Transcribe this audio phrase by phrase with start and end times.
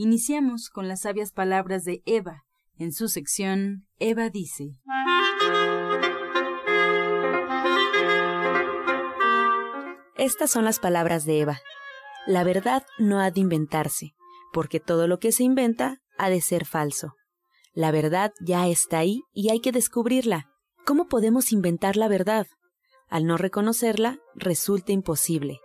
[0.00, 2.44] Iniciamos con las sabias palabras de Eva,
[2.76, 4.78] en su sección Eva dice.
[10.16, 11.58] Estas son las palabras de Eva.
[12.28, 14.14] La verdad no ha de inventarse,
[14.52, 17.16] porque todo lo que se inventa ha de ser falso.
[17.72, 20.48] La verdad ya está ahí y hay que descubrirla.
[20.86, 22.46] ¿Cómo podemos inventar la verdad?
[23.08, 25.58] Al no reconocerla, resulta imposible.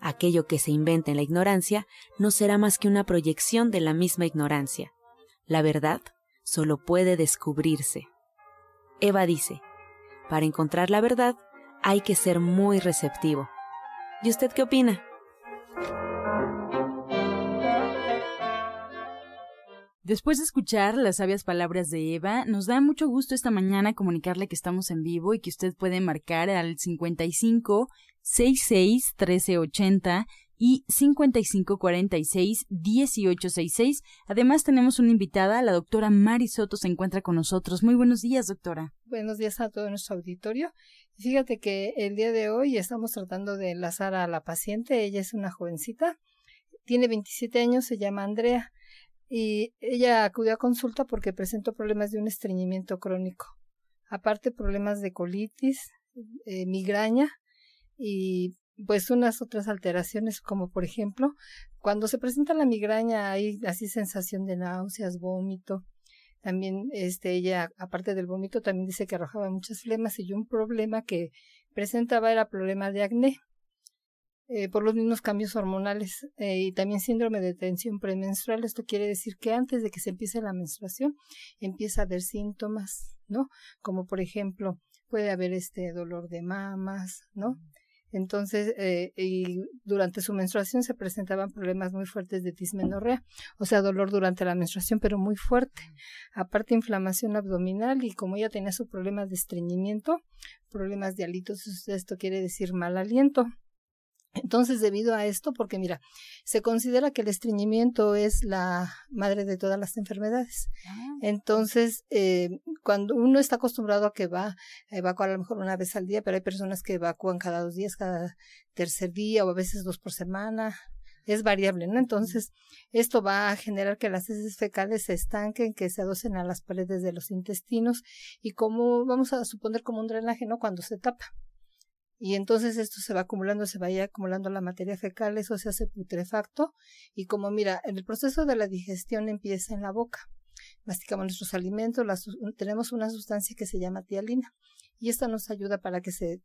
[0.00, 1.86] Aquello que se inventa en la ignorancia
[2.18, 4.92] no será más que una proyección de la misma ignorancia.
[5.46, 6.00] La verdad
[6.42, 8.08] solo puede descubrirse.
[9.00, 9.60] Eva dice,
[10.28, 11.36] para encontrar la verdad
[11.82, 13.48] hay que ser muy receptivo.
[14.22, 15.05] ¿Y usted qué opina?
[20.06, 24.46] Después de escuchar las sabias palabras de Eva, nos da mucho gusto esta mañana comunicarle
[24.46, 27.88] que estamos en vivo y que usted puede marcar al 55
[28.22, 30.26] 66 1380
[30.58, 34.02] y 55 46 1866.
[34.28, 37.82] Además tenemos una invitada, la doctora Mari Soto se encuentra con nosotros.
[37.82, 38.94] Muy buenos días, doctora.
[39.06, 40.70] Buenos días a todo nuestro auditorio.
[41.18, 45.02] Fíjate que el día de hoy estamos tratando de enlazar a la paciente.
[45.02, 46.16] Ella es una jovencita,
[46.84, 48.70] tiene 27 años, se llama Andrea
[49.28, 53.46] y ella acudió a consulta porque presentó problemas de un estreñimiento crónico,
[54.08, 55.90] aparte problemas de colitis,
[56.46, 57.28] eh, migraña
[57.98, 61.32] y pues unas otras alteraciones como por ejemplo
[61.86, 65.84] cuando se presenta la migraña hay así sensación de náuseas, vómito.
[66.40, 71.02] También este ella aparte del vómito también dice que arrojaba muchas flemas y un problema
[71.02, 71.30] que
[71.74, 73.36] presentaba era problema de acné.
[74.48, 78.62] Eh, por los mismos cambios hormonales eh, y también síndrome de tensión premenstrual.
[78.62, 81.16] Esto quiere decir que antes de que se empiece la menstruación
[81.58, 83.48] empieza a haber síntomas, ¿no?
[83.80, 87.58] Como por ejemplo puede haber este dolor de mamas, ¿no?
[88.12, 93.24] Entonces, eh, y durante su menstruación se presentaban problemas muy fuertes de dismenorrea,
[93.58, 95.82] o sea, dolor durante la menstruación, pero muy fuerte.
[96.32, 100.20] Aparte, inflamación abdominal y como ella tenía su problema de estreñimiento,
[100.70, 103.46] problemas de halitos, esto quiere decir mal aliento.
[104.42, 106.00] Entonces, debido a esto, porque mira,
[106.44, 110.68] se considera que el estreñimiento es la madre de todas las enfermedades.
[110.88, 111.18] Ah.
[111.22, 114.56] Entonces, eh, cuando uno está acostumbrado a que va
[114.90, 117.60] a evacuar a lo mejor una vez al día, pero hay personas que evacúan cada
[117.60, 118.36] dos días, cada
[118.74, 120.76] tercer día o a veces dos por semana,
[121.26, 121.98] es variable, ¿no?
[121.98, 122.52] Entonces,
[122.92, 126.62] esto va a generar que las heces fecales se estanquen, que se adocen a las
[126.62, 128.02] paredes de los intestinos
[128.40, 130.58] y como, vamos a suponer como un drenaje, ¿no?
[130.58, 131.34] Cuando se tapa
[132.18, 135.86] y entonces esto se va acumulando, se va acumulando la materia fecal, eso se hace
[135.86, 136.74] putrefacto
[137.14, 140.30] y como mira, el proceso de la digestión empieza en la boca.
[140.84, 142.06] Masticamos nuestros alimentos,
[142.56, 144.54] tenemos una sustancia que se llama tialina
[144.98, 146.40] y esta nos ayuda para que se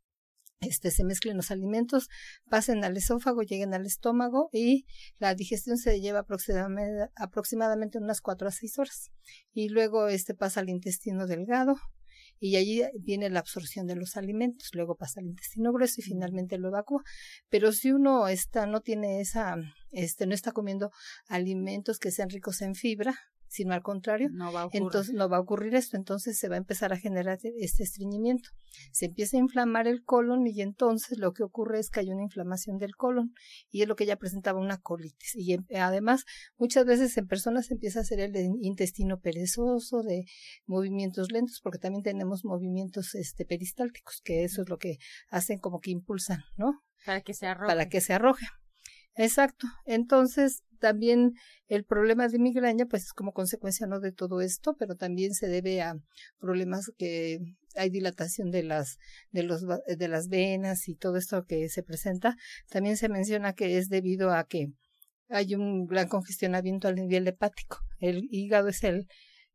[0.62, 2.08] este, se mezclen los alimentos,
[2.48, 4.86] pasen al esófago, lleguen al estómago y
[5.18, 9.10] la digestión se lleva aproximadamente, aproximadamente unas cuatro a seis horas.
[9.52, 11.76] Y luego este pasa al intestino delgado,
[12.44, 16.58] y allí viene la absorción de los alimentos, luego pasa al intestino grueso y finalmente
[16.58, 17.04] lo evacúa.
[17.48, 19.54] Pero si uno está, no tiene esa,
[19.92, 20.90] este, no está comiendo
[21.28, 23.16] alimentos que sean ricos en fibra,
[23.52, 26.54] sino al contrario, no va a entonces no va a ocurrir esto, entonces se va
[26.54, 28.48] a empezar a generar este estreñimiento.
[28.92, 32.22] Se empieza a inflamar el colon y entonces lo que ocurre es que hay una
[32.22, 33.34] inflamación del colon
[33.70, 35.34] y es lo que ya presentaba una colitis.
[35.34, 36.24] Y em, además,
[36.56, 40.24] muchas veces en personas empieza a hacer el intestino perezoso, de
[40.64, 44.96] movimientos lentos, porque también tenemos movimientos este, peristálticos, que eso es lo que
[45.28, 46.82] hacen como que impulsan, ¿no?
[47.04, 47.66] Para que se arroje.
[47.66, 48.46] Para que se arroje.
[49.14, 49.66] Exacto.
[49.84, 51.34] Entonces, también
[51.68, 55.48] el problema de migraña, pues es como consecuencia no de todo esto, pero también se
[55.48, 55.96] debe a
[56.38, 57.38] problemas que
[57.76, 58.98] hay dilatación de las
[59.30, 62.36] de los de las venas y todo esto que se presenta.
[62.68, 64.72] También se menciona que es debido a que
[65.28, 67.78] hay un gran congestionamiento al nivel hepático.
[68.00, 69.06] El hígado es el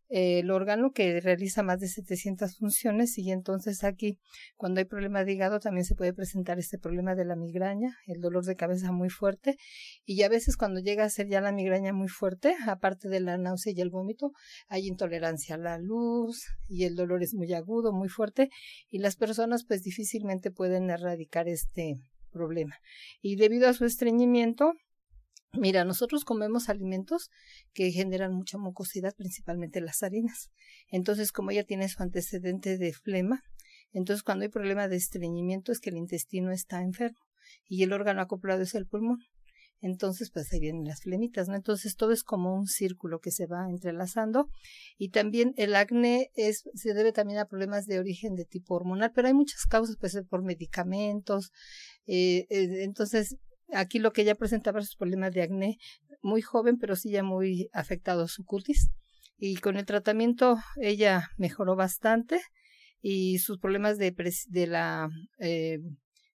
[0.10, 4.20] el órgano que realiza más de 700 funciones y entonces aquí
[4.56, 8.22] cuando hay problema de hígado también se puede presentar este problema de la migraña, el
[8.22, 9.58] dolor de cabeza muy fuerte
[10.06, 13.38] y a veces cuando llega a ser ya la migraña muy fuerte, aparte de la
[13.38, 14.32] náusea y el vómito,
[14.68, 18.50] hay intolerancia a la luz y el dolor es muy agudo, muy fuerte
[18.90, 21.98] y las personas pues difícilmente pueden erradicar este
[22.32, 22.76] problema.
[23.22, 24.74] Y debido a su estreñimiento,
[25.54, 27.30] Mira, nosotros comemos alimentos
[27.74, 30.52] que generan mucha mucosidad, principalmente las harinas.
[30.90, 33.44] Entonces, como ella tiene su antecedente de flema,
[33.92, 37.20] entonces cuando hay problema de estreñimiento es que el intestino está enfermo
[37.68, 39.20] y el órgano acoplado es el pulmón.
[39.80, 41.56] Entonces, pues ahí vienen las flemitas, ¿no?
[41.56, 44.48] Entonces todo es como un círculo que se va entrelazando.
[44.98, 49.12] Y también el acné es, se debe también a problemas de origen de tipo hormonal,
[49.14, 51.52] pero hay muchas causas, pues por medicamentos.
[52.08, 53.38] Eh, eh, entonces,
[53.74, 55.78] aquí lo que ella presentaba es problemas de acné
[56.22, 58.90] muy joven, pero sí ya muy afectado su cutis.
[59.38, 62.42] Y con el tratamiento ella mejoró bastante
[63.02, 64.14] y sus problemas de,
[64.50, 65.10] de la
[65.40, 65.80] eh,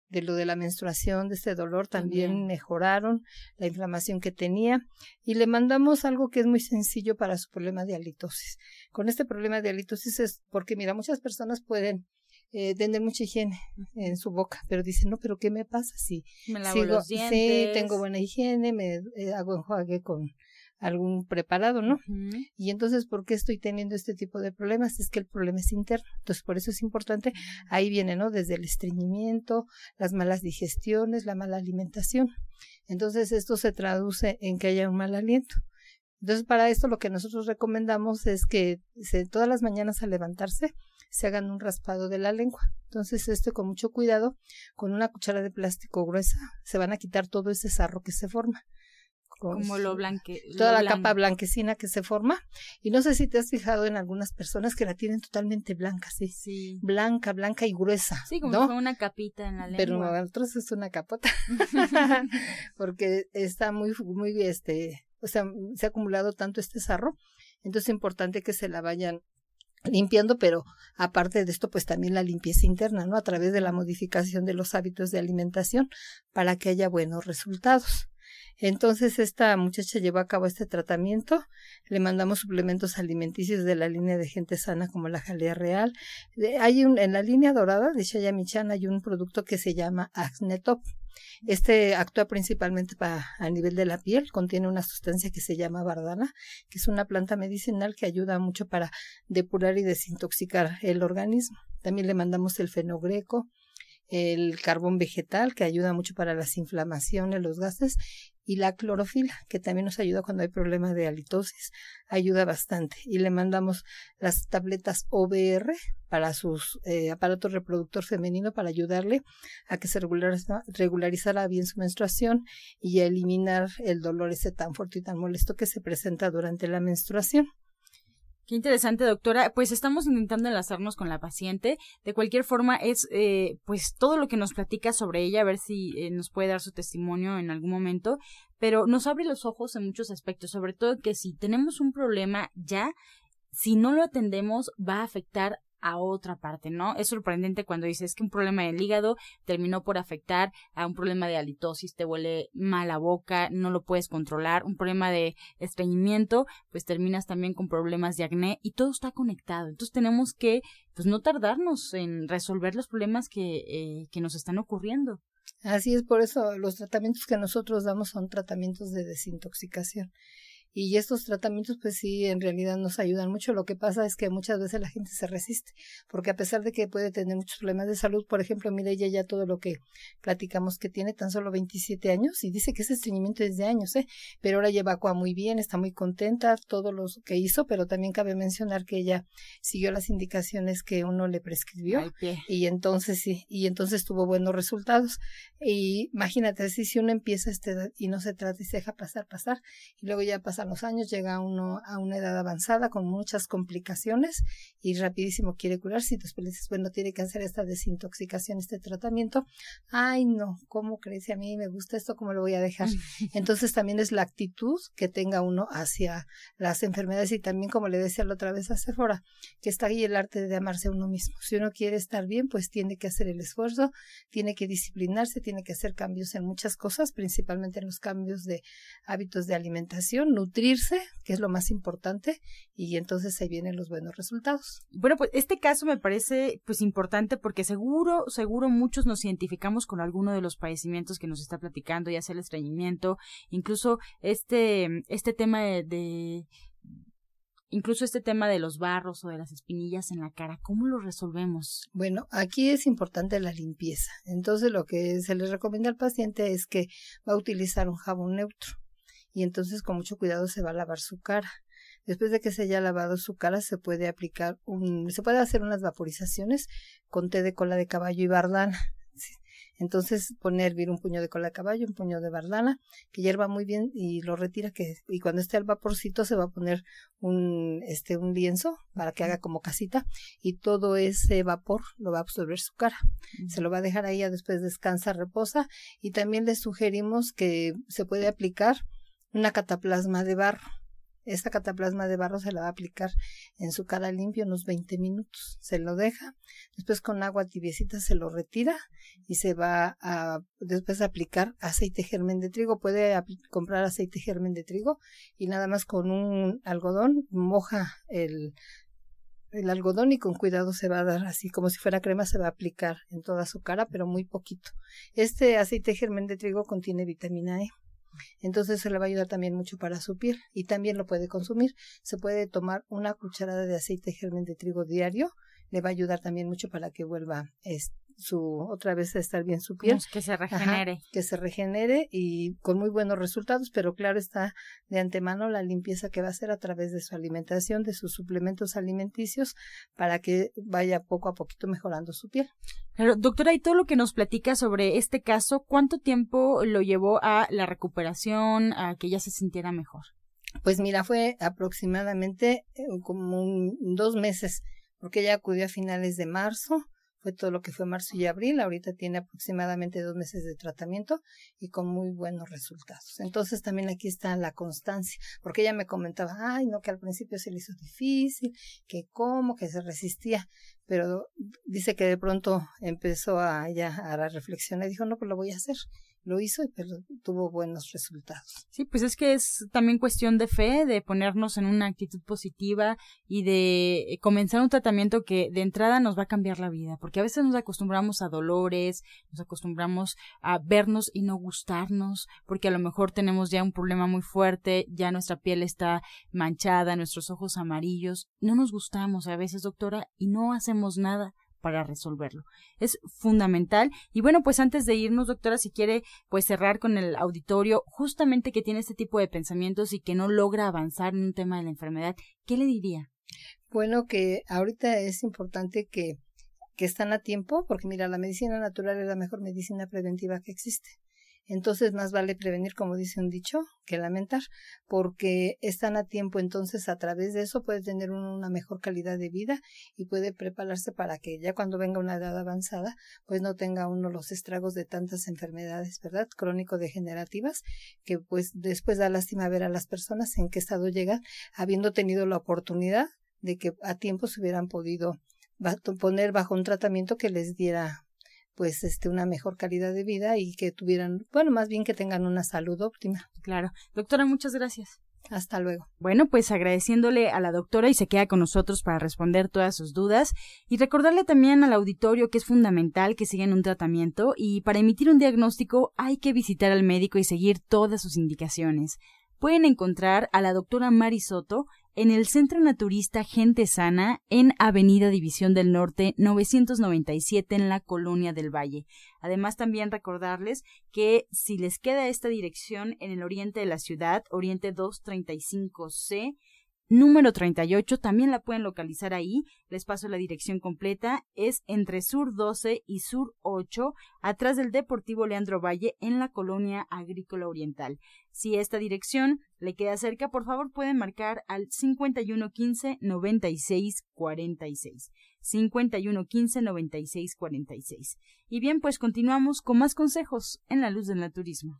[0.10, 3.24] de lo de la menstruación, de este dolor, también, mejoraron
[3.58, 4.82] la inflamación que tenía
[5.24, 8.58] y le mandamos algo que es muy sencillo para su problema de halitosis.
[8.92, 12.08] Con este problema de halitosis es porque, mira, muchas personas pueden
[12.52, 13.60] eh, tener mucha higiene
[13.96, 17.30] en su boca, pero dicen, no, pero ¿qué me pasa si me lavo los dientes?
[17.30, 20.30] Sí, tengo buena higiene, me eh, hago enjuague con
[20.80, 22.00] algún preparado, ¿no?
[22.58, 25.00] Y entonces, ¿por qué estoy teniendo este tipo de problemas?
[25.00, 26.08] Es que el problema es interno.
[26.20, 27.34] Entonces, por eso es importante,
[27.70, 28.32] ahí viene, ¿no?
[28.32, 29.66] Desde el estreñimiento,
[29.98, 32.30] las malas digestiones, la mala alimentación.
[32.88, 35.56] Entonces, esto se traduce en que haya un mal aliento.
[36.22, 40.74] Entonces, para esto lo que nosotros recomendamos es que se, todas las mañanas al levantarse
[41.10, 42.62] se hagan un raspado de la lengua.
[42.86, 44.38] Entonces, esto con mucho cuidado,
[44.76, 48.28] con una cuchara de plástico gruesa, se van a quitar todo ese sarro que se
[48.28, 48.64] forma
[49.40, 50.42] como lo blanque.
[50.58, 52.38] Toda la capa blanquecina que se forma.
[52.82, 56.10] Y no sé si te has fijado en algunas personas que la tienen totalmente blanca,
[56.12, 56.28] sí.
[56.28, 56.80] Sí.
[56.84, 58.18] Blanca, blanca y gruesa.
[58.28, 59.78] Sí, como una capita en la lengua.
[59.78, 61.30] Pero nosotros es una capota.
[62.78, 65.46] Porque está muy, muy, este, o sea,
[65.76, 67.18] se ha acumulado tanto este sarro.
[67.64, 69.22] Entonces es importante que se la vayan
[69.84, 70.64] limpiando, pero
[70.96, 73.16] aparte de esto, pues también la limpieza interna, ¿no?
[73.16, 75.90] A través de la modificación de los hábitos de alimentación
[76.34, 78.10] para que haya buenos resultados.
[78.58, 81.46] Entonces esta muchacha llevó a cabo este tratamiento,
[81.88, 85.94] le mandamos suplementos alimenticios de la línea de gente sana como la jalea real.
[86.60, 90.12] Hay un, en la línea dorada de Shaya Michan hay un producto que se llama
[90.14, 90.82] Acnetop.
[91.48, 96.34] Este actúa principalmente a nivel de la piel, contiene una sustancia que se llama bardana,
[96.70, 98.92] que es una planta medicinal que ayuda mucho para
[99.28, 101.58] depurar y desintoxicar el organismo.
[101.82, 103.48] También le mandamos el fenogreco,
[104.10, 107.96] el carbón vegetal, que ayuda mucho para las inflamaciones, los gases,
[108.50, 111.70] y la clorofila, que también nos ayuda cuando hay problemas de halitosis,
[112.08, 112.98] ayuda bastante.
[113.06, 113.84] Y le mandamos
[114.18, 115.72] las tabletas OBR
[116.08, 119.22] para sus eh, aparatos reproductor femenino para ayudarle
[119.68, 122.44] a que se regularizara bien su menstruación
[122.82, 126.68] y a eliminar el dolor ese tan fuerte y tan molesto que se presenta durante
[126.68, 127.50] la menstruación.
[128.50, 129.52] Qué interesante, doctora.
[129.54, 131.78] Pues estamos intentando enlazarnos con la paciente.
[132.04, 135.60] De cualquier forma, es eh, pues todo lo que nos platica sobre ella, a ver
[135.60, 138.18] si eh, nos puede dar su testimonio en algún momento.
[138.58, 142.50] Pero nos abre los ojos en muchos aspectos, sobre todo que si tenemos un problema
[142.56, 142.92] ya,
[143.52, 146.96] si no lo atendemos, va a afectar a otra parte, ¿no?
[146.96, 149.16] Es sorprendente cuando dices que un problema del hígado
[149.46, 153.84] terminó por afectar a un problema de halitosis, te huele mal la boca, no lo
[153.84, 158.92] puedes controlar, un problema de estreñimiento, pues terminas también con problemas de acné y todo
[158.92, 159.68] está conectado.
[159.68, 160.62] Entonces tenemos que,
[160.94, 165.20] pues no tardarnos en resolver los problemas que, eh, que nos están ocurriendo.
[165.64, 170.12] Así es, por eso los tratamientos que nosotros damos son tratamientos de desintoxicación.
[170.74, 173.54] Y estos tratamientos, pues sí, en realidad nos ayudan mucho.
[173.54, 175.74] Lo que pasa es que muchas veces la gente se resiste,
[176.08, 179.08] porque a pesar de que puede tener muchos problemas de salud, por ejemplo, mire ella
[179.08, 179.78] ya todo lo que
[180.22, 183.96] platicamos que tiene tan solo 27 años y dice que ese estreñimiento es de años,
[183.96, 184.06] ¿eh?
[184.42, 188.14] Pero ahora lleva agua muy bien, está muy contenta, todo lo que hizo, pero también
[188.14, 189.26] cabe mencionar que ella
[189.62, 192.14] siguió las indicaciones que uno le prescribió
[192.48, 195.20] y entonces sí, y entonces tuvo buenos resultados.
[195.60, 199.28] Y imagínate, si, si uno empieza este y no se trata y se deja pasar,
[199.28, 199.62] pasar,
[200.02, 204.44] y luego ya pasa los años, llega uno a una edad avanzada con muchas complicaciones
[204.82, 208.80] y rapidísimo quiere curarse y después le dices, bueno, tiene que hacer esta desintoxicación, este
[208.80, 209.46] tratamiento.
[209.90, 211.30] Ay, no, ¿cómo crees?
[211.30, 212.90] a mí me gusta esto, ¿cómo lo voy a dejar?
[213.34, 217.98] Entonces también es la actitud que tenga uno hacia las enfermedades y también, como le
[217.98, 219.24] decía la otra vez a Sephora,
[219.62, 221.36] que está ahí el arte de amarse a uno mismo.
[221.42, 223.92] Si uno quiere estar bien, pues tiene que hacer el esfuerzo,
[224.30, 228.62] tiene que disciplinarse, tiene que hacer cambios en muchas cosas, principalmente en los cambios de
[229.06, 232.40] hábitos de alimentación, nutrirse, que es lo más importante,
[232.76, 234.82] y entonces ahí vienen los buenos resultados.
[234.92, 240.02] Bueno, pues este caso me parece pues importante porque seguro, seguro muchos nos identificamos con
[240.02, 243.18] alguno de los padecimientos que nos está platicando, ya sea el estreñimiento,
[243.50, 246.48] incluso este, este tema de,
[247.70, 251.00] incluso este tema de los barros o de las espinillas en la cara, ¿cómo lo
[251.00, 251.90] resolvemos?
[251.94, 254.12] Bueno, aquí es importante la limpieza.
[254.26, 256.88] Entonces lo que se le recomienda al paciente es que
[257.28, 258.80] va a utilizar un jabón neutro
[259.34, 261.50] y entonces con mucho cuidado se va a lavar su cara.
[262.06, 265.62] Después de que se haya lavado su cara, se puede aplicar un, se puede hacer
[265.62, 266.68] unas vaporizaciones
[267.08, 268.80] con té de cola de caballo y bardana.
[269.78, 272.80] Entonces pone a hervir un puño de cola de caballo, un puño de bardana,
[273.12, 276.46] que hierva muy bien y lo retira que y cuando esté al vaporcito se va
[276.46, 276.84] a poner
[277.22, 280.06] un este un lienzo para que haga como casita
[280.42, 282.98] y todo ese vapor lo va a absorber su cara.
[283.48, 285.70] Se lo va a dejar ahí, ya después descansa, reposa
[286.02, 288.78] y también le sugerimos que se puede aplicar
[289.34, 290.68] una cataplasma de barro
[291.30, 293.12] esta cataplasma de barro se la va a aplicar
[293.60, 295.60] en su cara limpia unos 20 minutos.
[295.62, 296.36] Se lo deja,
[296.76, 298.76] después con agua tibiecita se lo retira
[299.28, 302.80] y se va a después aplicar aceite germen de trigo.
[302.80, 303.16] Puede
[303.52, 305.00] comprar aceite germen de trigo
[305.38, 308.56] y nada más con un algodón moja el
[309.52, 312.38] el algodón y con cuidado se va a dar así como si fuera crema se
[312.38, 314.72] va a aplicar en toda su cara pero muy poquito.
[315.14, 317.70] Este aceite germen de trigo contiene vitamina E.
[318.42, 321.28] Entonces se le va a ayudar también mucho para su piel y también lo puede
[321.28, 321.76] consumir.
[322.04, 325.32] Se puede tomar una cucharada de aceite germen de trigo diario,
[325.72, 327.52] le va a ayudar también mucho para que vuelva
[328.20, 329.98] su otra vez a estar bien su piel.
[330.12, 331.00] que se regenere.
[331.12, 334.54] que se regenere y con muy buenos resultados, pero claro está
[334.88, 338.14] de antemano la limpieza que va a hacer a través de su alimentación, de sus
[338.14, 339.56] suplementos alimenticios,
[339.96, 342.50] para que vaya poco a poquito mejorando su piel.
[342.96, 347.20] Pero, doctora, y todo lo que nos platica sobre este caso, ¿cuánto tiempo lo llevó
[347.24, 350.04] a la recuperación, a que ella se sintiera mejor?
[350.64, 354.64] Pues mira, fue aproximadamente eh, como dos meses,
[355.00, 356.86] porque ella acudió a finales de marzo,
[357.22, 358.60] fue todo lo que fue marzo y abril.
[358.60, 361.22] Ahorita tiene aproximadamente dos meses de tratamiento
[361.60, 363.20] y con muy buenos resultados.
[363.20, 367.38] Entonces también aquí está la constancia, porque ella me comentaba, ay, no, que al principio
[367.38, 368.54] se le hizo difícil,
[368.88, 370.48] que cómo, que se resistía,
[370.86, 371.28] pero
[371.66, 375.52] dice que de pronto empezó a ella a reflexionar y dijo, no, pues lo voy
[375.52, 375.76] a hacer
[376.24, 378.68] lo hizo pero tuvo buenos resultados.
[378.70, 382.98] Sí, pues es que es también cuestión de fe, de ponernos en una actitud positiva
[383.28, 386.98] y de eh, comenzar un tratamiento que de entrada nos va a cambiar la vida,
[387.00, 392.68] porque a veces nos acostumbramos a dolores, nos acostumbramos a vernos y no gustarnos, porque
[392.68, 397.30] a lo mejor tenemos ya un problema muy fuerte, ya nuestra piel está manchada, nuestros
[397.30, 402.44] ojos amarillos, no nos gustamos a veces, doctora, y no hacemos nada para resolverlo.
[402.80, 403.92] Es fundamental.
[404.14, 408.52] Y bueno, pues antes de irnos, doctora, si quiere pues cerrar con el auditorio justamente
[408.52, 411.64] que tiene este tipo de pensamientos y que no logra avanzar en un tema de
[411.64, 413.10] la enfermedad, ¿qué le diría?
[413.70, 416.18] Bueno, que ahorita es importante que,
[416.76, 420.52] que están a tiempo, porque mira, la medicina natural es la mejor medicina preventiva que
[420.52, 420.90] existe.
[421.50, 424.44] Entonces, más vale prevenir, como dice un dicho, que lamentar,
[424.88, 429.30] porque están a tiempo, entonces a través de eso puede tener una mejor calidad de
[429.30, 429.60] vida
[429.98, 434.12] y puede prepararse para que ya cuando venga una edad avanzada, pues no tenga uno
[434.12, 436.28] los estragos de tantas enfermedades, ¿verdad?
[436.38, 437.64] Crónico-degenerativas,
[438.06, 441.22] que pues después da lástima ver a las personas en qué estado llegan,
[441.56, 443.08] habiendo tenido la oportunidad
[443.42, 445.16] de que a tiempo se hubieran podido
[446.00, 448.06] poner bajo un tratamiento que les diera
[448.60, 452.26] pues este una mejor calidad de vida y que tuvieran, bueno, más bien que tengan
[452.26, 453.30] una salud óptima.
[453.42, 453.72] Claro.
[453.96, 455.00] Doctora, muchas gracias.
[455.30, 455.88] Hasta luego.
[455.98, 459.94] Bueno, pues agradeciéndole a la doctora y se queda con nosotros para responder todas sus
[459.94, 460.34] dudas
[460.68, 465.10] y recordarle también al auditorio que es fundamental que sigan un tratamiento y para emitir
[465.10, 468.98] un diagnóstico hay que visitar al médico y seguir todas sus indicaciones.
[469.40, 471.66] Pueden encontrar a la doctora Marisoto
[471.96, 478.34] en el Centro Naturista Gente Sana en Avenida División del Norte 997 en la Colonia
[478.34, 478.86] del Valle.
[479.22, 484.24] Además también recordarles que si les queda esta dirección en el oriente de la ciudad,
[484.32, 486.38] Oriente 235C,
[486.90, 489.44] número 38, también la pueden localizar ahí.
[489.70, 491.24] Les paso la dirección completa.
[491.36, 496.86] Es entre Sur 12 y Sur 8, atrás del Deportivo Leandro Valle, en la colonia
[496.90, 498.00] agrícola oriental.
[498.32, 505.12] Si esta dirección le queda cerca, por favor pueden marcar al 5115 9646.
[505.42, 508.18] 5115 9646.
[508.50, 511.80] Y bien, pues continuamos con más consejos en la luz del naturismo.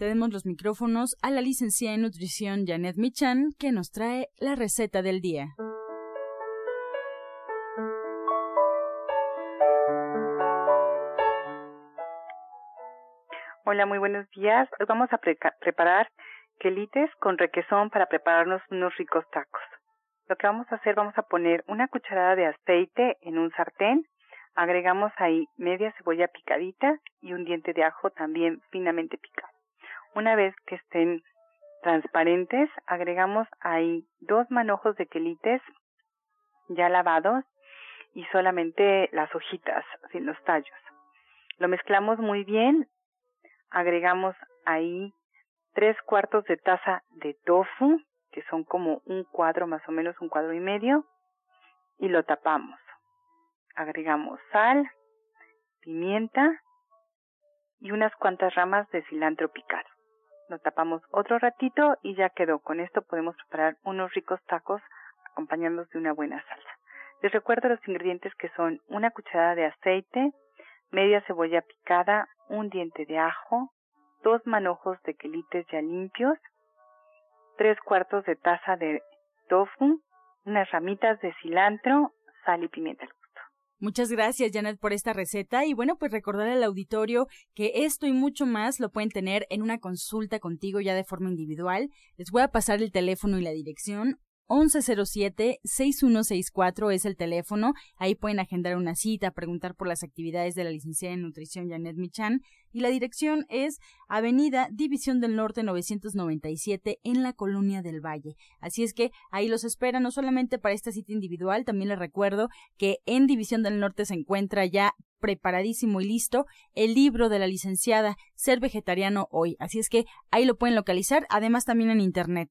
[0.00, 5.02] Cedemos los micrófonos a la licenciada en nutrición Janet Michan, que nos trae la receta
[5.02, 5.48] del día.
[13.66, 14.70] Hola, muy buenos días.
[14.80, 16.08] Hoy vamos a preparar
[16.60, 19.60] quelites con requesón para prepararnos unos ricos tacos.
[20.28, 24.06] Lo que vamos a hacer, vamos a poner una cucharada de aceite en un sartén,
[24.54, 29.59] agregamos ahí media cebolla picadita y un diente de ajo también finamente picado.
[30.14, 31.22] Una vez que estén
[31.82, 35.62] transparentes, agregamos ahí dos manojos de quelites
[36.68, 37.44] ya lavados
[38.14, 40.76] y solamente las hojitas, sin los tallos.
[41.58, 42.88] Lo mezclamos muy bien,
[43.70, 45.12] agregamos ahí
[45.74, 48.00] tres cuartos de taza de tofu,
[48.32, 51.04] que son como un cuadro más o menos, un cuadro y medio,
[51.98, 52.78] y lo tapamos.
[53.74, 54.90] Agregamos sal,
[55.80, 56.60] pimienta
[57.80, 59.88] y unas cuantas ramas de cilantro picado.
[60.50, 62.58] Lo tapamos otro ratito y ya quedó.
[62.58, 64.82] Con esto podemos preparar unos ricos tacos
[65.30, 66.70] acompañados de una buena salsa.
[67.22, 70.32] Les recuerdo los ingredientes que son una cucharada de aceite,
[70.90, 73.70] media cebolla picada, un diente de ajo,
[74.24, 76.36] dos manojos de quelites ya limpios,
[77.56, 79.04] tres cuartos de taza de
[79.48, 80.02] tofu,
[80.46, 82.10] unas ramitas de cilantro,
[82.44, 83.06] sal y pimienta.
[83.82, 85.64] Muchas gracias, Janet, por esta receta.
[85.64, 89.62] Y bueno, pues recordar al auditorio que esto y mucho más lo pueden tener en
[89.62, 91.88] una consulta contigo ya de forma individual.
[92.18, 94.18] Les voy a pasar el teléfono y la dirección.
[94.48, 97.72] 1107-6164 es el teléfono.
[97.96, 101.96] Ahí pueden agendar una cita, preguntar por las actividades de la licenciada en nutrición Janet
[101.96, 102.42] Michan.
[102.72, 108.36] Y la dirección es Avenida División del Norte 997 en la Colonia del Valle.
[108.60, 112.48] Así es que ahí los espera no solamente para esta cita individual, también les recuerdo
[112.76, 117.46] que en División del Norte se encuentra ya preparadísimo y listo el libro de la
[117.46, 119.56] licenciada Ser Vegetariano Hoy.
[119.58, 122.50] Así es que ahí lo pueden localizar, además también en Internet.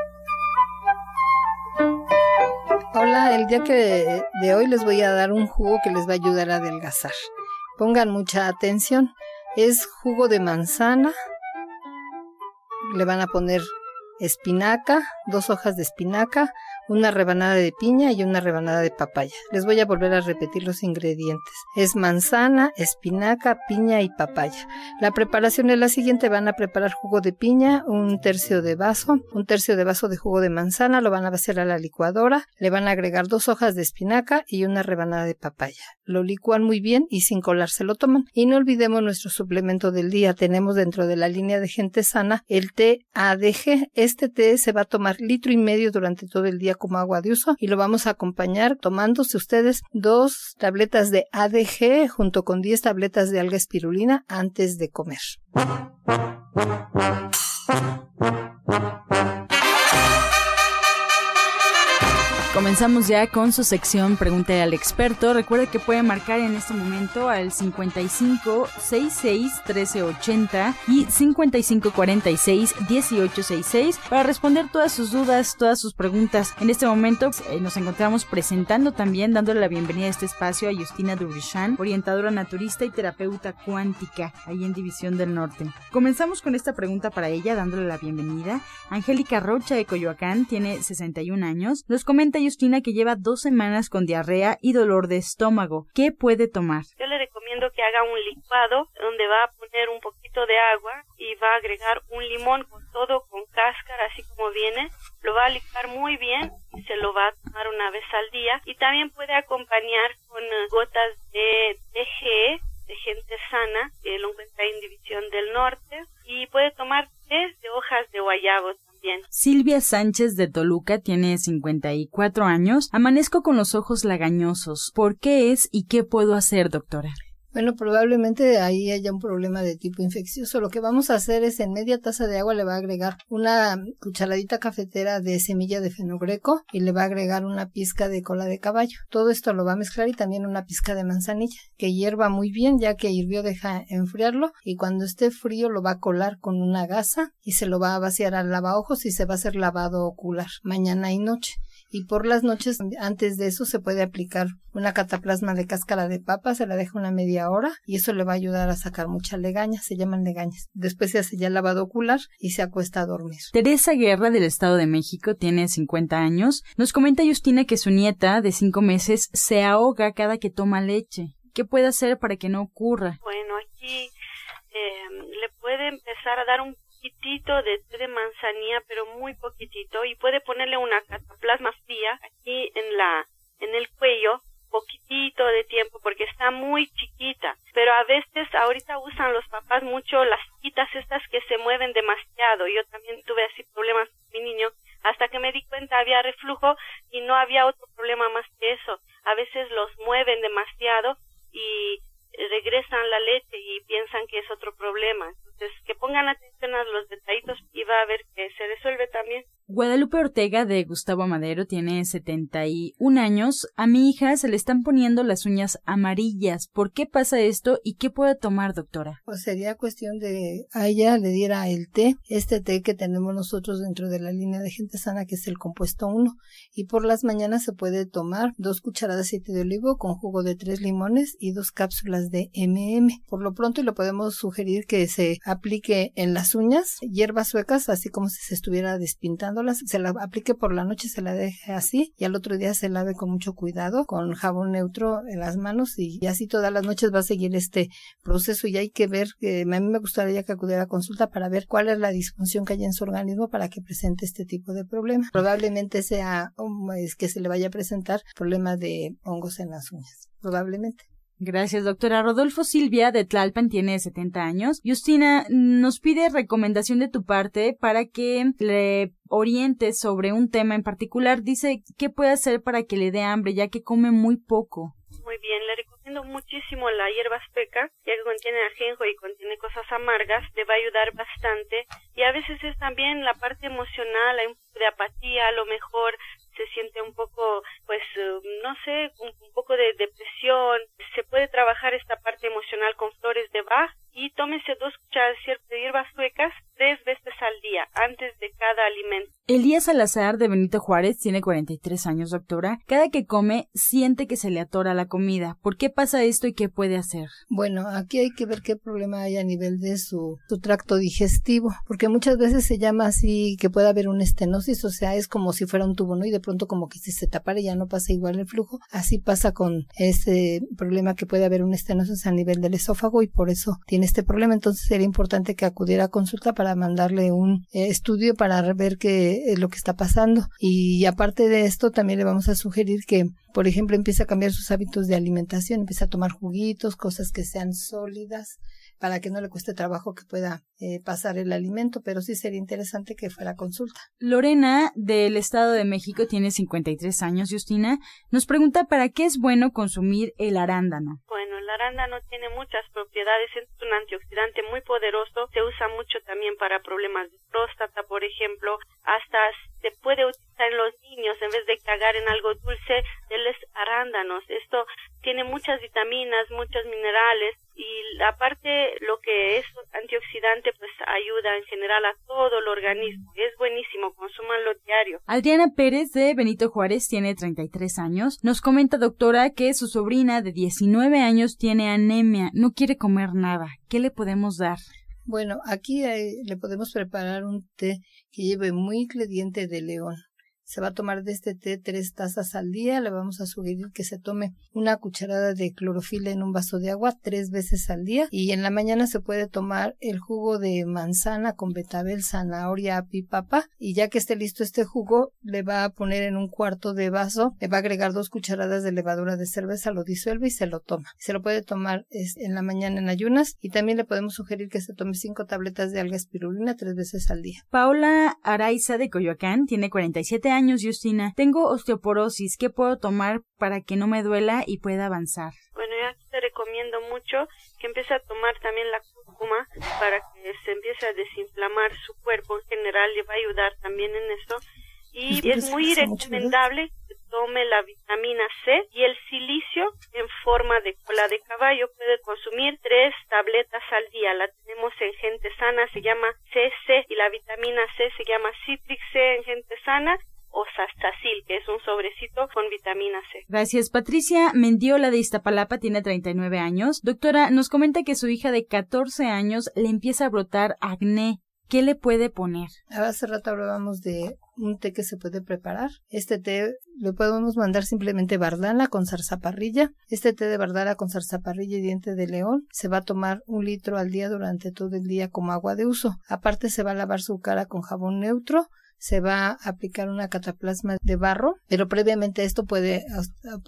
[2.93, 6.11] Hola, el día que de hoy les voy a dar un jugo que les va
[6.11, 7.13] a ayudar a adelgazar.
[7.77, 9.13] Pongan mucha atención.
[9.55, 11.13] Es jugo de manzana.
[12.93, 13.61] Le van a poner
[14.19, 16.53] espinaca, dos hojas de espinaca,
[16.87, 19.35] una rebanada de piña y una rebanada de papaya.
[19.51, 21.53] Les voy a volver a repetir los ingredientes.
[21.75, 24.67] Es manzana, espinaca, piña y papaya.
[24.99, 26.29] La preparación es la siguiente.
[26.29, 30.17] Van a preparar jugo de piña, un tercio de vaso, un tercio de vaso de
[30.17, 33.47] jugo de manzana, lo van a hacer a la licuadora, le van a agregar dos
[33.47, 35.83] hojas de espinaca y una rebanada de papaya.
[36.03, 38.25] Lo licúan muy bien y sin colar se lo toman.
[38.33, 40.33] Y no olvidemos nuestro suplemento del día.
[40.33, 43.89] Tenemos dentro de la línea de gente sana el té ADG.
[43.93, 47.21] Este té se va a tomar litro y medio durante todo el día como agua
[47.21, 52.61] de uso y lo vamos a acompañar tomándose ustedes dos tabletas de ADG junto con
[52.61, 55.19] 10 tabletas de alga espirulina antes de comer.
[62.53, 65.33] Comenzamos ya con su sección Pregúntale al experto.
[65.33, 73.99] Recuerde que puede marcar en este momento al 55 66 1380 y 55 46 1866
[74.09, 76.53] para responder todas sus dudas, todas sus preguntas.
[76.59, 80.73] En este momento eh, nos encontramos presentando también, dándole la bienvenida a este espacio a
[80.73, 85.67] Justina Durishan, orientadora naturista y terapeuta cuántica, ahí en División del Norte.
[85.93, 88.59] Comenzamos con esta pregunta para ella, dándole la bienvenida.
[88.89, 91.85] Angélica Rocha de Coyoacán tiene 61 años.
[91.87, 95.87] Nos comenta Justina que lleva dos semanas con diarrea y dolor de estómago.
[95.93, 96.83] ¿Qué puede tomar?
[96.99, 101.03] Yo le recomiendo que haga un licuado donde va a poner un poquito de agua
[101.17, 104.89] y va a agregar un limón con todo, con cáscara, así como viene.
[105.21, 108.29] Lo va a licuar muy bien y se lo va a tomar una vez al
[108.31, 108.61] día.
[108.65, 114.65] Y también puede acompañar con eh, gotas de TG, de gente sana, que lo encuentra
[114.65, 116.03] en División del Norte.
[116.25, 118.71] Y puede tomar de hojas de guayabo
[119.29, 122.89] Silvia Sánchez de Toluca tiene 54 años.
[122.91, 124.91] Amanezco con los ojos lagañosos.
[124.93, 127.13] ¿Por qué es y qué puedo hacer, doctora?
[127.53, 130.61] Bueno, probablemente ahí haya un problema de tipo infeccioso.
[130.61, 133.17] Lo que vamos a hacer es en media taza de agua le va a agregar
[133.27, 138.21] una cucharadita cafetera de semilla de fenogreco y le va a agregar una pizca de
[138.21, 138.97] cola de caballo.
[139.09, 142.51] Todo esto lo va a mezclar y también una pizca de manzanilla que hierva muy
[142.51, 146.61] bien ya que hirvió deja enfriarlo y cuando esté frío lo va a colar con
[146.61, 149.57] una gasa y se lo va a vaciar al lavaojos y se va a hacer
[149.57, 151.55] lavado ocular mañana y noche
[151.91, 156.19] y por las noches antes de eso se puede aplicar una cataplasma de cáscara de
[156.19, 159.09] papa, se la deja una media hora y eso le va a ayudar a sacar
[159.09, 160.69] mucha legaña, se llaman legañas.
[160.73, 163.39] Después se hace ya lavado ocular y se acuesta a dormir.
[163.51, 166.63] Teresa Guerra del Estado de México tiene 50 años.
[166.77, 171.35] Nos comenta Justina que su nieta de 5 meses se ahoga cada que toma leche.
[171.53, 173.19] ¿Qué puede hacer para que no ocurra?
[173.21, 174.09] Bueno, aquí
[174.71, 180.05] eh, le puede empezar a dar un poquitito de té de manzanilla, pero muy poquitito,
[180.05, 183.25] y puede ponerle una cataplasma fría aquí en la
[183.59, 189.33] en el cuello poquitito de tiempo porque está muy chiquita, pero a veces ahorita usan
[189.33, 192.67] los papás mucho las chiquitas estas que se mueven demasiado.
[192.67, 194.69] Yo también tuve así problemas con mi niño
[195.03, 196.75] hasta que me di cuenta había reflujo
[197.11, 198.99] y no había otro problema más que eso.
[199.25, 201.17] A veces los mueven demasiado
[201.51, 201.99] y
[202.49, 205.31] regresan la leche y piensan que es otro problema.
[205.61, 209.43] Entonces, que pongan atención a los detallitos y va a ver que se resuelve también.
[209.73, 213.67] Guadalupe Ortega de Gustavo Madero tiene 71 años.
[213.77, 216.67] A mi hija se le están poniendo las uñas amarillas.
[216.67, 219.21] ¿Por qué pasa esto y qué puede tomar, doctora?
[219.23, 223.79] Pues sería cuestión de a ella le diera el té, este té que tenemos nosotros
[223.79, 226.33] dentro de la línea de gente sana, que es el compuesto 1.
[226.73, 230.43] Y por las mañanas se puede tomar dos cucharadas de aceite de olivo con jugo
[230.43, 233.23] de tres limones y dos cápsulas de MM.
[233.29, 238.09] Por lo pronto le podemos sugerir que se aplique en las uñas hierbas suecas, así
[238.09, 242.13] como si se estuviera despintando se la aplique por la noche, se la deje así
[242.17, 245.97] y al otro día se lave con mucho cuidado con jabón neutro en las manos
[245.97, 247.89] y, así todas las noches va a seguir este
[248.23, 251.49] proceso y hay que ver que a mí me gustaría que acudiera a consulta para
[251.49, 254.73] ver cuál es la disfunción que hay en su organismo para que presente este tipo
[254.73, 255.27] de problema.
[255.31, 256.53] Probablemente sea
[256.97, 261.10] es que se le vaya a presentar problema de hongos en las uñas, probablemente.
[261.43, 262.21] Gracias, doctora.
[262.21, 264.79] Rodolfo Silvia de Tlalpan tiene 70 años.
[264.85, 270.83] Justina nos pide recomendación de tu parte para que le oriente sobre un tema en
[270.83, 271.41] particular.
[271.41, 274.93] Dice qué puede hacer para que le dé hambre, ya que come muy poco.
[275.23, 279.91] Muy bien, le recomiendo muchísimo la hierba azteca, ya que contiene ajenjo y contiene cosas
[279.91, 281.87] amargas, le va a ayudar bastante.
[282.13, 284.37] Y a veces es también la parte emocional,
[284.73, 286.13] de apatía, a lo mejor
[286.55, 290.79] se siente un poco, pues, eh, no sé, un, poco de depresión.
[291.15, 295.37] Se puede trabajar esta parte emocional con flores de Bach y tómese dos cucharadas
[295.69, 299.31] de hierbas suecas tres veces al día, antes de cada alimento.
[299.45, 302.79] Elías Salazar de Benito Juárez tiene 43 años, doctora.
[302.87, 305.57] Cada que come siente que se le atora la comida.
[305.61, 307.27] ¿Por qué pasa esto y qué puede hacer?
[307.49, 311.69] Bueno, aquí hay que ver qué problema hay a nivel de su, su tracto digestivo,
[311.85, 315.53] porque muchas veces se llama así que puede haber una estenosis, o sea, es como
[315.53, 316.25] si fuera un tubo, ¿no?
[316.25, 318.79] Y de pronto como que si se tapara ya no pasa igual el flujo.
[318.89, 323.27] Así pasa con este problema que puede haber una estenosis a nivel del esófago y
[323.27, 324.53] por eso tiene este problema.
[324.53, 329.51] Entonces sería importante que acudiera a consulta para mandarle un eh, estudio para ver qué
[329.51, 330.47] es lo que está pasando.
[330.59, 334.51] Y aparte de esto, también le vamos a sugerir que, por ejemplo, empiece a cambiar
[334.51, 338.59] sus hábitos de alimentación, empiece a tomar juguitos, cosas que sean sólidas,
[339.01, 342.59] para que no le cueste trabajo que pueda eh, pasar el alimento, pero sí sería
[342.59, 343.99] interesante que fuera consulta.
[344.19, 347.97] Lorena, del Estado de México, tiene 53 años, Justina,
[348.29, 351.19] nos pregunta para qué es bueno consumir el arándano.
[351.27, 356.57] Bueno, el arándano tiene muchas propiedades, es un antioxidante muy poderoso, se usa mucho también
[356.57, 359.39] para problemas de próstata, por ejemplo, hasta
[359.81, 364.43] se puede utilizar en los niños en vez de cagar en algo dulce, denles arándanos.
[364.49, 364.85] Esto
[365.21, 368.69] tiene muchas vitaminas, muchos minerales, y aparte
[369.07, 373.31] lo que es antioxidante pues ayuda en general a todo el organismo.
[373.35, 375.19] Es buenísimo, consúmanlo diario.
[375.25, 378.37] Adriana Pérez de Benito Juárez tiene 33 años.
[378.43, 383.67] Nos comenta doctora que su sobrina de 19 años tiene anemia, no quiere comer nada.
[383.89, 384.77] ¿Qué le podemos dar?
[385.25, 387.99] Bueno, aquí le podemos preparar un té
[388.31, 390.15] que lleve muy ingrediente de león
[390.71, 393.01] se va a tomar de este té tres tazas al día.
[393.01, 396.91] Le vamos a sugerir que se tome una cucharada de clorofila en un vaso de
[396.91, 398.29] agua tres veces al día.
[398.31, 403.23] Y en la mañana se puede tomar el jugo de manzana con betabel, zanahoria, api,
[403.23, 403.65] papa.
[403.77, 407.09] Y ya que esté listo este jugo, le va a poner en un cuarto de
[407.09, 410.67] vaso, le va a agregar dos cucharadas de levadura de cerveza, lo disuelve y se
[410.67, 411.09] lo toma.
[411.17, 414.79] Se lo puede tomar en la mañana en ayunas y también le podemos sugerir que
[414.79, 417.59] se tome cinco tabletas de alga espirulina tres veces al día.
[417.69, 421.33] Paula Araiza de Coyoacán tiene 47 años años, Justina.
[421.35, 422.57] Tengo osteoporosis.
[422.57, 425.53] ¿Qué puedo tomar para que no me duela y pueda avanzar?
[425.73, 427.47] Bueno, yo te recomiendo mucho
[427.79, 429.67] que empiece a tomar también la cúrcuma
[429.99, 433.09] para que se empiece a desinflamar su cuerpo en general.
[433.15, 434.55] Le va a ayudar también en esto.
[435.13, 440.95] Y es muy recomendable que tome la vitamina C y el silicio en forma de
[441.05, 441.89] cola de caballo.
[441.97, 444.33] Puede consumir tres tabletas al día.
[444.35, 449.01] La tenemos en gente sana, se llama CC y la vitamina C se llama Citrix
[449.11, 450.17] C en gente sana
[450.51, 453.39] o Sastacil, que es un sobrecito con vitamina C.
[453.47, 453.89] Gracias.
[453.89, 457.01] Patricia Mendiola de Iztapalapa tiene 39 años.
[457.01, 461.39] Doctora, nos comenta que su hija de 14 años le empieza a brotar acné.
[461.71, 462.67] ¿Qué le puede poner?
[462.89, 465.89] Hace rato hablábamos de un té que se puede preparar.
[466.09, 469.91] Este té lo podemos mandar simplemente bardana con zarzaparrilla.
[470.09, 473.63] Este té de bardana con zarzaparrilla y diente de león se va a tomar un
[473.63, 476.17] litro al día durante todo el día como agua de uso.
[476.27, 478.67] Aparte se va a lavar su cara con jabón neutro
[479.01, 483.03] se va a aplicar una cataplasma de barro, pero previamente esto puede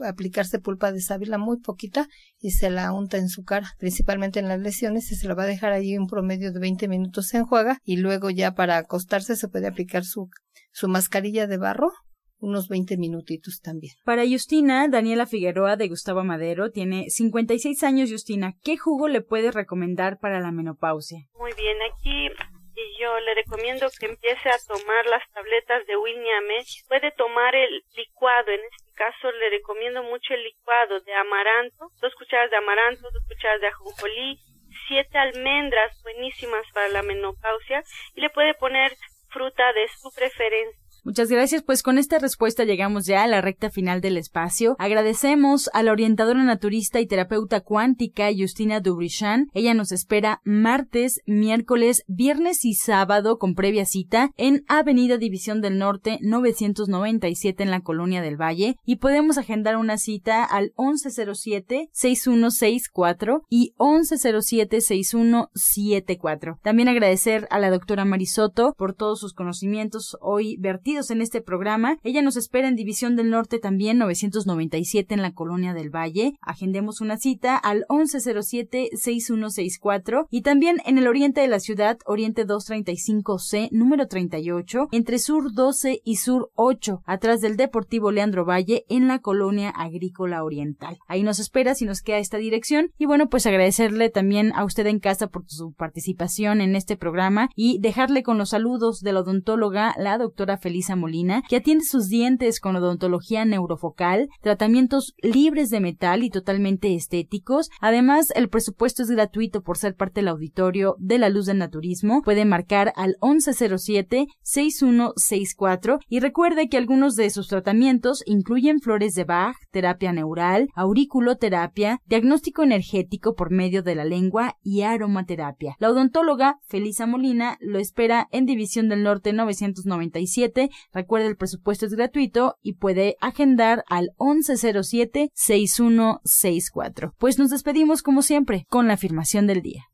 [0.06, 2.08] aplicarse pulpa de sábila muy poquita
[2.40, 5.44] y se la unta en su cara, principalmente en las lesiones, y se la va
[5.44, 9.36] a dejar allí un promedio de 20 minutos se enjuaga y luego ya para acostarse
[9.36, 10.30] se puede aplicar su,
[10.72, 11.92] su mascarilla de barro
[12.38, 13.94] unos 20 minutitos también.
[14.04, 18.12] Para Justina, Daniela Figueroa de Gustavo Madero tiene 56 años.
[18.12, 21.20] Justina, ¿qué jugo le puedes recomendar para la menopausia?
[21.40, 26.64] Muy bien, aquí y yo le recomiendo que empiece a tomar las tabletas de Williame.
[26.88, 32.14] Puede tomar el licuado, en este caso le recomiendo mucho el licuado de amaranto, dos
[32.16, 34.40] cucharadas de amaranto, dos cucharadas de ajonjolí,
[34.88, 37.84] siete almendras buenísimas para la menopausia
[38.16, 38.92] y le puede poner
[39.30, 43.70] fruta de su preferencia Muchas gracias, pues con esta respuesta llegamos ya a la recta
[43.70, 44.78] final del espacio.
[44.80, 49.50] Agradecemos a la orientadora naturista y terapeuta cuántica Justina Dubrichan.
[49.54, 55.78] Ella nos espera martes, miércoles, viernes y sábado con previa cita en Avenida División del
[55.78, 63.74] Norte 997 en la Colonia del Valle y podemos agendar una cita al 1107-6164 y
[63.78, 66.60] 1107-6174.
[66.62, 71.98] También agradecer a la doctora Marisoto por todos sus conocimientos hoy vertidos en este programa.
[72.04, 76.36] Ella nos espera en División del Norte también, 997 en la Colonia del Valle.
[76.40, 83.70] Agendemos una cita al 1107-6164 y también en el oriente de la ciudad, Oriente 235C,
[83.72, 89.18] número 38, entre Sur 12 y Sur 8, atrás del Deportivo Leandro Valle en la
[89.18, 91.00] Colonia Agrícola Oriental.
[91.08, 94.86] Ahí nos espera si nos queda esta dirección y bueno, pues agradecerle también a usted
[94.86, 99.22] en casa por su participación en este programa y dejarle con los saludos de la
[99.22, 105.80] odontóloga, la doctora Feliz Molina, que atiende sus dientes con odontología neurofocal, tratamientos libres de
[105.80, 107.70] metal y totalmente estéticos.
[107.80, 112.22] Además, el presupuesto es gratuito por ser parte del auditorio de la luz del naturismo.
[112.22, 119.56] Puede marcar al 1107-6164 y recuerde que algunos de sus tratamientos incluyen flores de Bach,
[119.72, 125.76] terapia neural, auriculoterapia, diagnóstico energético por medio de la lengua y aromaterapia.
[125.80, 131.94] La odontóloga Felisa Molina lo espera en División del Norte 997 Recuerde el presupuesto es
[131.94, 137.14] gratuito y puede agendar al 1107-6164.
[137.18, 139.86] Pues nos despedimos como siempre con la afirmación del día.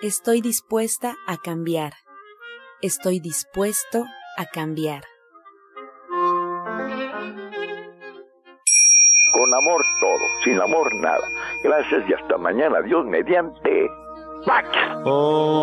[0.00, 1.94] Estoy dispuesta a cambiar.
[2.82, 4.04] Estoy dispuesto
[4.36, 5.02] a cambiar.
[9.32, 11.28] Con amor todo, sin amor nada.
[11.64, 12.80] Gracias y hasta mañana.
[12.82, 13.90] Dios mediante.
[14.48, 14.64] back.
[15.04, 15.58] Oh.